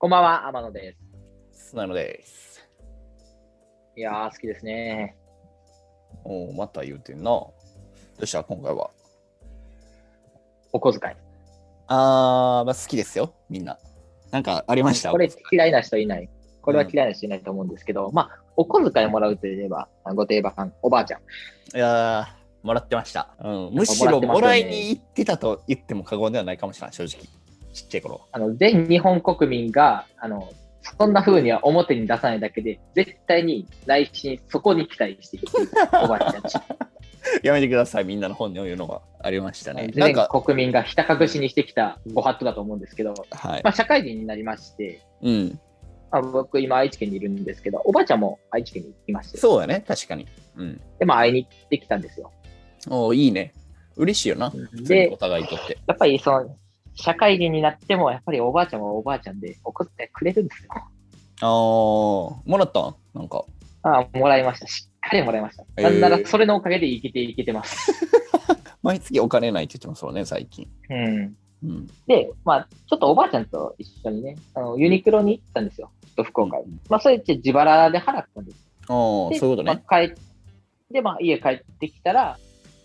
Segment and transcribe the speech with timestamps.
[0.00, 0.94] こんばんは、天野で
[1.50, 1.74] す。
[1.74, 2.64] なのです。
[3.96, 5.16] いやー、好きですね。
[6.22, 7.24] おお、また言うてんな。
[7.24, 7.52] ど
[8.20, 8.90] うした今回は？
[10.72, 11.14] お小遣い。
[11.88, 13.76] あー、まあ、好きですよ、みんな。
[14.30, 15.10] なんかありました？
[15.10, 16.30] これ嫌いな人いない。
[16.62, 21.20] これは嫌いな人いないと思うんですけど、まあ、お小遣いもらうといえば、ご定番、おばあちゃん。
[21.76, 23.34] いやー、もらってました。
[23.40, 27.26] うん、むしろもらいに行ってたと言っても過言ではないかもしれない、正直。
[27.82, 28.20] ちっちゃい頃。
[28.32, 30.52] あの全日本国民が、あの、
[30.98, 35.48] そんな風には表に出さないだけで、絶対に内心そこに期待している
[36.04, 36.58] おばあちゃんたち。
[37.42, 39.90] やめてください、みんなの本にいうのがありましたね。
[39.92, 43.70] 全か、国民がひた隠しにしてきたご法度だと思うんですけど、はいま。
[43.70, 45.60] あ、社会人になりまして、うん。
[46.10, 50.26] まあ、僕今愛知県にいるんですけど、おばあちゃんも愛知県にいまして、そうだね、確かに。
[50.56, 50.80] うん。
[50.98, 52.32] で、まあ会いに行ってきたんですよ。
[52.88, 53.52] おーいいね。
[53.96, 54.52] 嬉しいよな。
[54.72, 55.76] でお、互いにとって。
[55.86, 56.56] やっぱりその、
[57.00, 60.70] 社会人になっても、やっぱりおばあちゃんはおばあちゃんで、お小遣いくれるんですよ。
[61.40, 62.94] あー、もらったん？
[63.14, 63.44] なんか。
[63.82, 64.66] ああ、もらいました。
[64.66, 65.64] しっかりもらいました。
[65.76, 67.92] えーなんなら、それのおかげで生きていけてます。
[68.82, 70.68] 毎月お金ないって言ってますもんね、最近。
[70.90, 71.36] うん。
[71.62, 71.86] うん。
[72.08, 75.90] で、まあ、ちょっとおばあちゃんと一緒にね、あのユニクロに行ったんですよ。
[76.02, 76.64] ちょっと福岡に。
[76.88, 78.66] まあ、それって自腹で払ったんです。
[78.88, 78.92] あ
[79.28, 79.82] あ、でそういうことね。
[79.88, 80.14] まあ、帰
[80.90, 82.38] で、まあ、家帰ってきたら、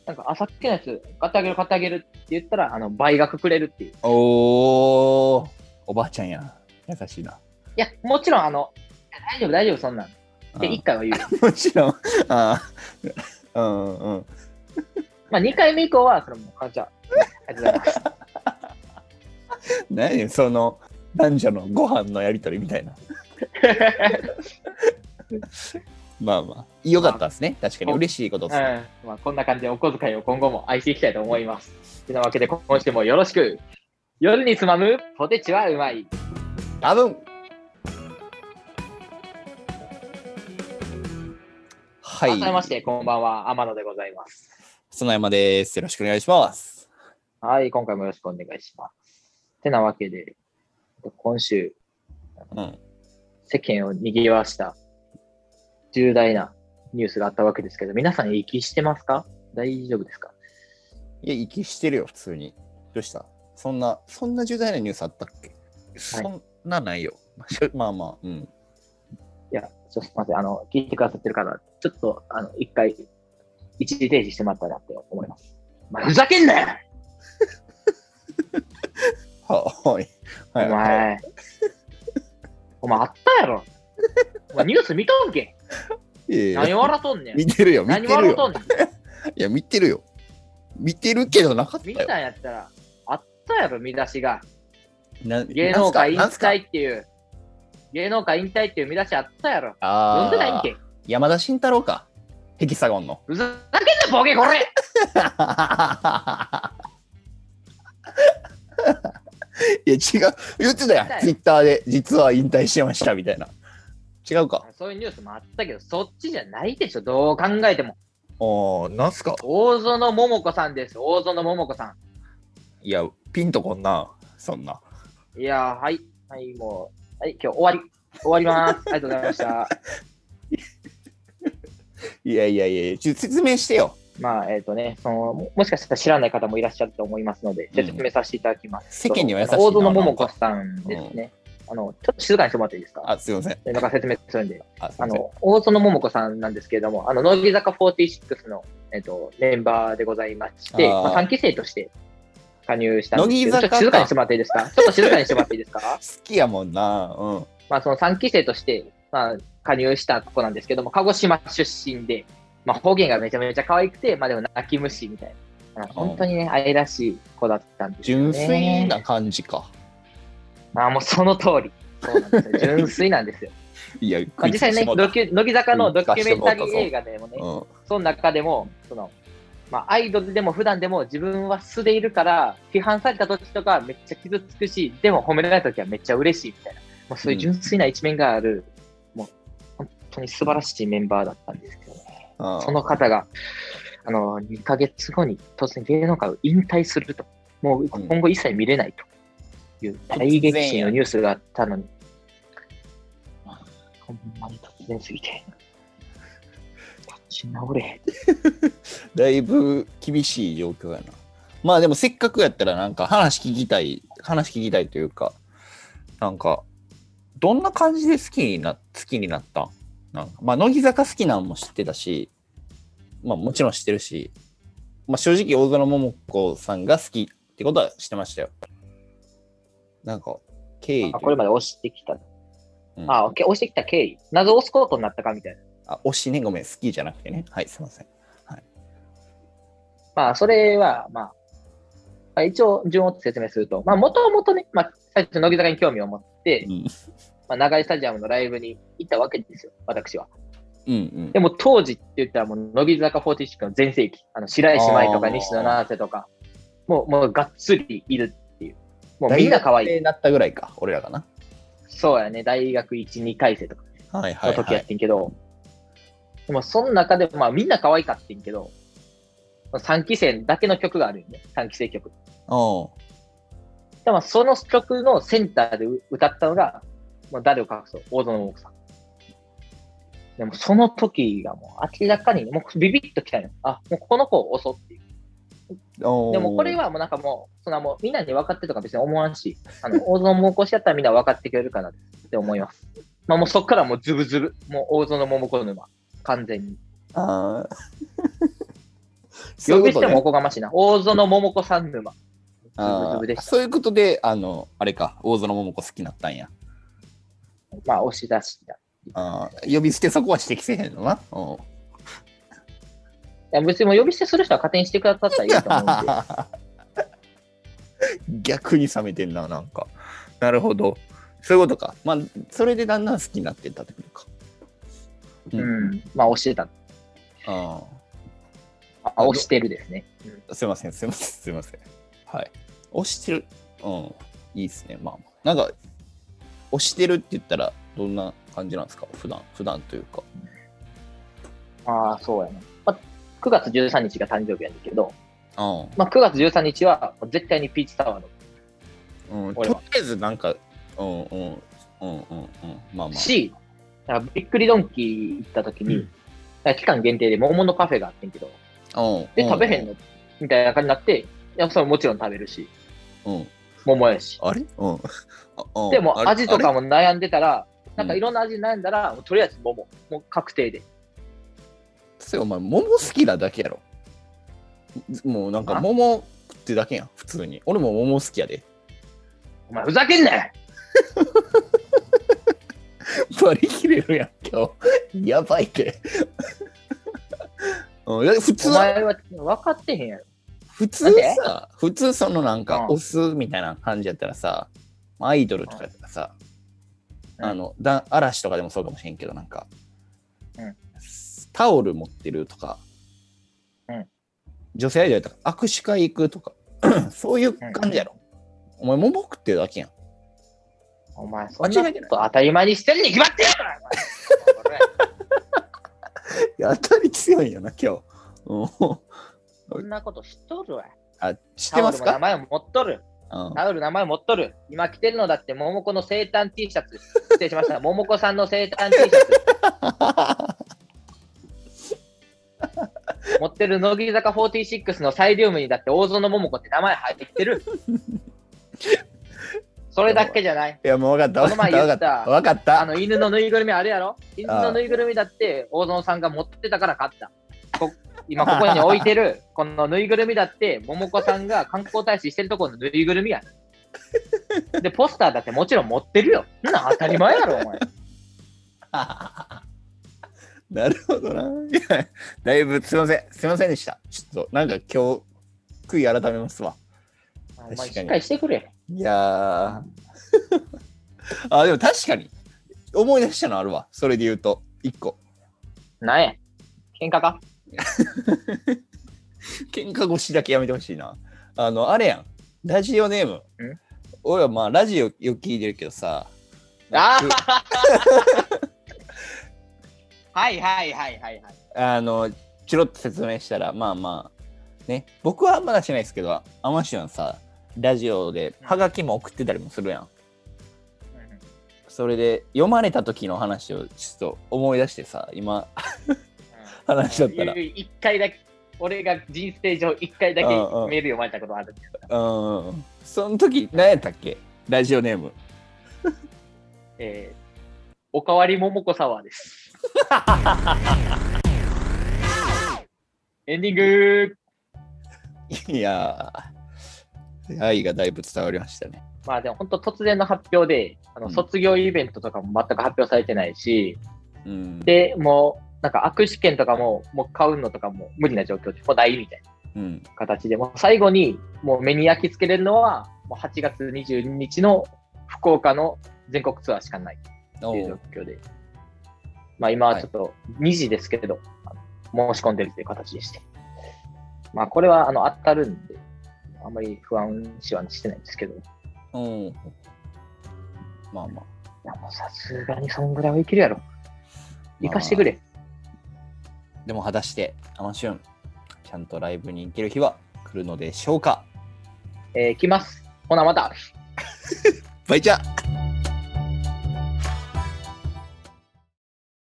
[0.06, 3.94] なんか、あ、さっきのやつ、買ってあげる、買ってあげるって言ったら、あの、倍額くれるっていう。
[4.04, 5.50] おー、
[5.88, 6.56] おばあちゃんや。
[6.88, 7.32] 優しいな。
[7.32, 7.36] い
[7.80, 8.72] や、もちろん、あの、
[9.32, 10.08] 大丈夫、大丈夫、そんなん。
[10.60, 11.18] で、うん1回は言う。
[11.46, 11.90] もちろん。
[12.28, 12.62] ああ、
[13.56, 14.26] うんうん。
[15.30, 16.90] まあ、2回目以降は、それも、あ、じゃあ、
[17.48, 18.02] ありがとうございま
[19.62, 19.84] す。
[19.90, 20.80] 何その
[21.16, 22.94] 男女のご飯のやりとりみたいな。
[26.22, 27.56] まあまあ、よかったですね。
[27.60, 28.86] 確かに嬉しいことですね。
[29.04, 32.04] うんまあ、こんな感じでお小遣いを今後も愛していきたいと思います。
[32.04, 33.60] てなわけで、今週もよろしく。
[34.20, 36.06] 夜につまむポテチはうまい。
[36.80, 37.18] 多分
[42.02, 42.40] はい。
[42.40, 44.50] 改めまして、こんばんは、天野でございます。
[44.92, 45.78] 園山です。
[45.78, 46.90] よろしくお願いします。
[47.42, 49.34] はい、今回もよろしくお願いします。
[49.62, 50.36] てなわけで、
[51.18, 51.74] 今週、
[52.56, 52.78] うん。
[53.46, 54.76] 世間を賑わした
[55.94, 56.54] 重大な
[56.94, 59.26] ニュースがあったわけですけど、皆さん息してますか？
[59.54, 60.32] 大丈夫ですか？
[61.22, 62.54] いや、息してるよ、普通に。
[62.94, 63.26] どうした？
[63.56, 65.56] そんな、そんな重大なニュースあったっけ、
[65.96, 67.14] そんなないよ。
[67.74, 68.32] まあまあ、うん。
[68.32, 70.38] いや、ちょっとすみません。
[70.38, 72.96] あの、聞いてくださってる方、ちょっと、あの、一回、
[73.80, 75.56] 一時停止してもらったらって思います。
[75.92, 76.68] まあ、ふざけんなよ
[79.48, 80.10] は、はい。
[80.56, 80.70] おはい。
[80.70, 81.20] はい前、
[82.82, 83.64] お前あったやろ。
[84.54, 85.56] お前ニュース見とんけ
[86.28, 87.38] 何笑っとんねん。
[87.38, 88.18] 見てるよ、見何てるよ。
[88.18, 88.64] 笑っとんねん。
[89.40, 90.04] いや、見てるよ。
[90.78, 91.98] 見てるけどなかったよ。
[92.00, 92.68] 見たんやったら、
[93.06, 94.42] あったやろ、見出しが。
[95.26, 96.48] な芸能界引なんすか？
[96.48, 96.66] なんすか？
[96.66, 97.06] 退っていう、
[97.94, 99.76] 芸能界引退っていう見出しあったやろ。
[99.80, 100.78] あ読んでないんーけ？
[101.08, 102.06] 山田慎太郎か。
[102.58, 103.22] ヘキサゴンの。
[103.28, 103.52] ふざけ
[104.10, 104.60] んな、ボケ、これ
[109.86, 110.36] いや、違う。
[110.60, 111.08] 言ってたやん。
[111.22, 113.48] ツイッターで、実は引退してました、みたいな。
[114.30, 114.66] 違うか。
[114.78, 117.98] そういうニュースもあったけど、そっちじゃないでしょ、どう考えても。
[118.40, 119.36] おー、なんすか？
[119.44, 121.96] 大園桃子さんです、大園桃子さん。
[122.82, 124.10] いや、ピンとこんな。
[124.38, 124.80] そんな。
[125.38, 127.92] いやー、はい、はい、もう、はい、今日終わり、
[128.22, 128.90] 終わります。
[128.94, 129.70] ありがとうございました。
[132.26, 133.96] いやいやいや、ちょ説明してよ。
[134.20, 139.02] まあ、えっ、とねそのも、もしかしたら知らない方もいらっしゃると思いますので、うん説明させていただきます。
[139.02, 141.32] 世間には優しいな大園桃子さんですね。
[141.74, 143.02] あの、ちょっと静かにしてもらっていいですか？
[143.06, 143.58] あ、すいません。
[143.66, 144.62] 今から説明するんで。
[144.80, 144.92] あ。
[144.96, 151.90] あの、大園桃子さんなんですけれども、あの、乃木坂46の、えっ、と、メンバーでございまして、あーまあ、3期生として
[152.68, 154.60] 加入したんですけど、乃木坂かちょっと静かにしてもらっていいですか？
[154.70, 155.80] ちょっと静かにしてもらっていいですか？
[155.82, 157.16] 好きやもんな。
[157.18, 157.46] うん。
[157.70, 161.64] まあ、その3期生として、まあ、加入した子なんですけども、鹿児島出
[161.96, 162.26] 身で、
[162.66, 165.30] まあ、方言がめちゃめちゃ可愛くて、まあでも泣き虫みたい
[165.76, 165.88] な。
[165.88, 168.24] 本当にね、愛らしい子だったんですよ、ね。
[168.32, 169.66] 純粋な感じか。
[170.74, 171.72] まあもうその通り。
[172.02, 172.60] そうなんですよ。
[172.78, 173.52] 純粋なんですよ。
[174.02, 177.02] いや、まあ、実際ね、乃木坂のドキュメンタリー映画。
[177.02, 177.64] 画でもね、うん。
[177.88, 179.12] その中でも、その、
[179.72, 188.64] まあ、アイドルでも普段でも自分は素でいるから、批判された時とかめっちゃ傷つくし、でも褒められた時はめっちゃ嬉しいみたいな、もうそういう純粋な一面がある、
[189.16, 189.28] もう
[189.78, 192.00] 本当に素晴らしいメンバーだったんですけどね。
[192.40, 193.26] うんその方が、
[194.06, 197.26] あの、2ヶ月後に突然芸能界を引退すると、
[197.62, 199.06] もう今後一切見れないと
[199.88, 201.84] いう大激震のニュースがあったのに、
[204.00, 204.60] ほんまに。
[204.60, 205.44] 突然すぎて、
[207.02, 208.02] 立ち直れ。
[209.16, 211.14] だいぶ厳しい状況やな。
[211.64, 215.34] まあでもせっかくやったらなんか話聞きたい、話聞きたいというか、
[216.20, 216.64] なんか
[217.40, 219.64] どんな感じで好きにな好きになった？
[219.64, 219.70] ん
[220.14, 222.30] なんかまあ乃木坂好きなのも知ってたし
[223.24, 224.32] まあもちろん知ってるし、
[225.08, 228.50] まあ、正直大園桃子さんが好きってことは知ってましたよ
[230.04, 230.38] なんか
[230.82, 232.14] 経緯これまで押してきた。
[232.14, 232.18] う
[233.02, 234.18] んあ、押してきた経緯。
[234.32, 235.62] なぜ押すことになったかみたいな。
[235.96, 238.08] あ推しねごめん好きじゃなくてねはいすいません
[240.16, 241.34] まあ、それは、まあ、ま
[242.42, 246.84] あ一応、順を追って説明すると、まあ、もともとね、まあ、最初、乃木坂に興味を持って、うん
[247.48, 250.28] まあ、長井スタジアムのライブに行ったわけですよ、私は。
[250.86, 256.28] うんうんでも、当時って言ったら、もう、乃木坂46の全盛期、あの白石麻衣とか西野七瀬とか、
[256.88, 258.36] もう、もう、がっつりいる。
[259.24, 259.88] もう、みんな可愛い。
[259.88, 261.26] 大学生になったぐらいか俺らかな
[261.88, 265.32] そうやね、大学1、2回生とかはいはい、の時やっはい、てんけど、
[266.48, 268.70] でも、その中でも、まあ、みんな可愛かってんけど、
[269.72, 272.12] 3期生だけの曲があるよね、3期生曲。
[272.48, 272.92] お
[274.04, 276.82] でもその曲のセンターで歌ったのが、
[277.32, 278.74] もう誰を隠そう、大園桃子さん。
[280.38, 283.50] でもその時がもう明らかに、もうビビッときたよ。
[283.64, 285.02] あ、もうこの子を襲っていう。
[286.02, 291.94] おでもこれはもうなんかもう、そんなもうみんなに分かってとか別に思わんし、 あの、大園桃子しやったらみんな分かってくれるかなっ
[292.30, 292.88] て思います。
[293.28, 295.88] まあもうそっからもうズブズブ、もう大園桃子沼、
[296.24, 296.78] 完全に。
[297.14, 297.76] あー
[299.78, 300.70] 呼び捨てもおこがましいな。
[300.74, 302.12] 大園桃子さん沼。
[302.12, 302.18] ズ
[302.78, 306.50] ブあズブでしそういうことであのあれか大園桃子好きになったんや
[307.86, 308.80] まあ押し出した。
[309.14, 311.58] あー呼び捨てそこは指摘せへんのなうんい
[313.56, 316.06] や別にもう呼び捨てする人は勝手にしてくださったらいいと思うん
[318.28, 318.42] で。
[318.44, 319.88] 逆に冷めてんななんか。
[320.40, 320.98] なるほど。
[321.42, 321.96] そういうことか。
[322.04, 322.18] まあ
[322.50, 324.26] それでだんだん好きになってったってことか。
[325.54, 325.62] うう
[325.92, 326.04] ん。
[326.16, 326.68] まあ、押してた。
[327.46, 327.84] あ
[329.04, 330.06] あ、押してるですね。
[330.50, 331.80] あすいませんすいませんすいません。
[332.26, 332.52] はい。
[332.92, 333.46] 押してる。
[333.84, 333.92] うん。
[334.56, 334.98] いいですね。
[335.02, 335.32] まあまあ。
[335.44, 335.74] なんか
[336.72, 339.06] 押してるって言ったらどんな感じなんですか？
[339.14, 340.24] 普段普段というか。
[341.86, 342.62] ああ、そうやね。
[342.86, 342.98] まあ、
[343.44, 345.12] 9月13日が誕生日やねんけど、
[345.56, 348.28] あまあ、9月13日は絶対にピーチタワーの。
[349.46, 350.56] あ、うん、とりあえずなんか
[350.98, 351.62] うんうんうん
[352.02, 352.24] うんうん。
[352.94, 353.14] まあまあ。
[353.14, 353.54] し、
[354.08, 356.76] だからびっくりドンキー行った時に、うん。
[356.76, 358.50] 期間限定で桃のカフェがあってんけど、
[358.96, 359.98] うんで、食べへんのの
[360.40, 361.26] みたいな感じになって、い
[361.58, 362.68] や、それはもちろん食べるし、
[363.26, 363.48] うん。
[363.86, 364.40] 桃やし。
[364.42, 364.62] あれ？
[365.92, 367.66] でも、味とかも悩んでたら、
[367.96, 368.18] なんかうん。
[368.18, 369.88] いろんな味悩んだら、とりあえず桃。
[370.10, 370.82] もう確定で。
[372.26, 373.80] それお前桃好きなだけやろ。
[375.24, 375.82] もうなんかあ。
[375.82, 377.62] 桃食ってだけやん普通に。
[377.66, 378.64] 俺も桃好きやで。
[379.70, 380.44] お前、ふざけんなよ。
[383.42, 384.70] 割り切れるやん今
[385.12, 385.30] 日。
[385.30, 386.00] やばいって
[388.06, 390.24] うん普お通は前は分かってへんやろ。
[390.70, 392.86] 普通さ普通そのなんかうん。
[392.94, 394.68] 押すみたいな感じやったらさ
[395.20, 396.32] アイドルとかやったらさ
[397.40, 397.46] うん。
[397.46, 399.68] あのだ嵐とかでもそうかもしれんけどなんか、
[400.58, 400.76] うん
[401.54, 402.78] タオル持ってるとか、
[403.88, 404.06] うん
[404.76, 406.52] 女性アイドルとか握手会行くとか
[407.12, 408.16] そういう感じやろ、
[408.80, 409.90] お前桃食ってるだけやん
[411.16, 413.66] お前、そんなこと当たり前にしてるに決まってるやろ
[414.66, 414.80] お前
[416.58, 418.04] いや当たり強いんやな今日、
[418.48, 420.86] うん、そんなこと知っとるわ。
[421.20, 423.04] あ知ってますか、タオルも名前も持っとる。
[423.32, 424.56] うんタオル名前持っとる。
[424.70, 427.00] 今着てるのだって、桃子の生誕 T シャツ。
[427.00, 427.80] 失礼しました。
[427.80, 430.56] 桃子さんの生誕 T シャツ。
[433.40, 437.62] 持ってる乃木坂46のサイリウムにだって大園桃子って名前入ってる。
[439.92, 440.80] それだけじゃない。
[440.84, 444.16] いやもう分かったこの前分かった分かっ言ったた分かったあの犬のぬいぐるみあるやろ？
[444.36, 447.32] 犬のぬいぐるみだって大園さんが持ってたから買った。
[447.80, 447.92] こ
[448.28, 453.42] 今ここに置いてる このぬいぐるみだって桃子さんが観光大使してるところのぬいぐるみや。
[454.82, 456.46] で、ポスターだってもちろん持ってるよ。
[456.64, 457.80] なん当たり前やろ、お前。
[460.74, 461.44] なるほどな。
[461.70, 462.08] いや、
[462.44, 463.24] だいぶすいません。
[463.32, 464.00] すいませんでした。
[464.10, 464.84] ちょっと、なんか今
[465.16, 465.22] 日、
[465.88, 466.76] 悔い改めますわ。
[467.58, 468.72] お前確かにしっかりしてくれ。
[468.90, 469.84] いやー。
[471.52, 472.30] あ、でも確かに、
[472.96, 473.88] 思い出したのあるわ。
[473.92, 475.20] それで言うと、一個。
[476.00, 476.34] なんや
[477.00, 477.40] 喧嘩か？
[479.72, 481.16] 喧嘩腰だけやめてほしいな。
[481.56, 482.26] あの、あれやん。
[482.66, 483.34] ラジオネーム。
[483.34, 483.42] ん？
[484.24, 486.26] 俺はまあ、ラジオよく聞いてるけどさ。
[486.92, 488.43] あくー
[490.34, 491.56] はいはいはいはいはい。
[491.76, 492.30] あの、
[492.66, 494.44] チロッと説明したら、まあまあ、
[494.88, 497.38] ね、僕はまだしないですけど、アマシュンさ、
[497.80, 500.08] ラジオでハガキも送ってたりもするやん。
[501.88, 505.68] それで読まれた時の話をちょっと思い出してさ、今、
[506.88, 508.40] 話だったら一回だけ、
[508.80, 511.76] 俺が人生上一回だけメうんうんール読まれたことある。
[512.10, 514.38] うん、その時何やったっけ？
[514.68, 515.32] ラジオネーム。
[516.98, 517.43] えー、
[518.16, 519.74] おかわりももこサワーです。
[523.48, 524.38] エンディング
[525.68, 529.02] いやー、愛がだいぶ伝わりましたね。
[529.26, 533.98] まあでも本当突然の発表で、あのうん卒業イベントとかも全く発表されてないし、
[534.46, 534.80] うん。
[534.82, 539.42] で、もうなんか握手券とかももう買うのとかも無理な状況で、もうないみたい
[539.76, 540.04] なうん。
[540.16, 544.84] 形で、もう最後にもう目に焼き付けれるのは、もう8月22日の
[545.26, 545.98] 福岡の
[546.30, 547.18] 全国ツアーしかない
[547.70, 548.38] っていう状況で、
[549.60, 551.74] まあ今はちょっと2時ですけれど、あ
[552.16, 553.42] の申し込んでるという形でして、
[554.54, 555.96] まあこれはあの当たるんで、
[556.64, 558.58] あんまり不安視はしてないんですけど、い
[559.14, 559.56] うん。
[561.14, 561.54] まあまあ。
[562.12, 563.82] さすがにそんぐらいはいけるやろ。
[564.80, 565.38] 行かしてくれ。
[566.86, 568.22] でも果たして、アマシュン、
[568.84, 570.16] ちゃんとライブに行ける日は
[570.46, 571.44] 来るのでしょうか？
[572.36, 573.04] えー来ます。
[573.28, 573.72] ほなまた。
[575.08, 575.53] バイチャ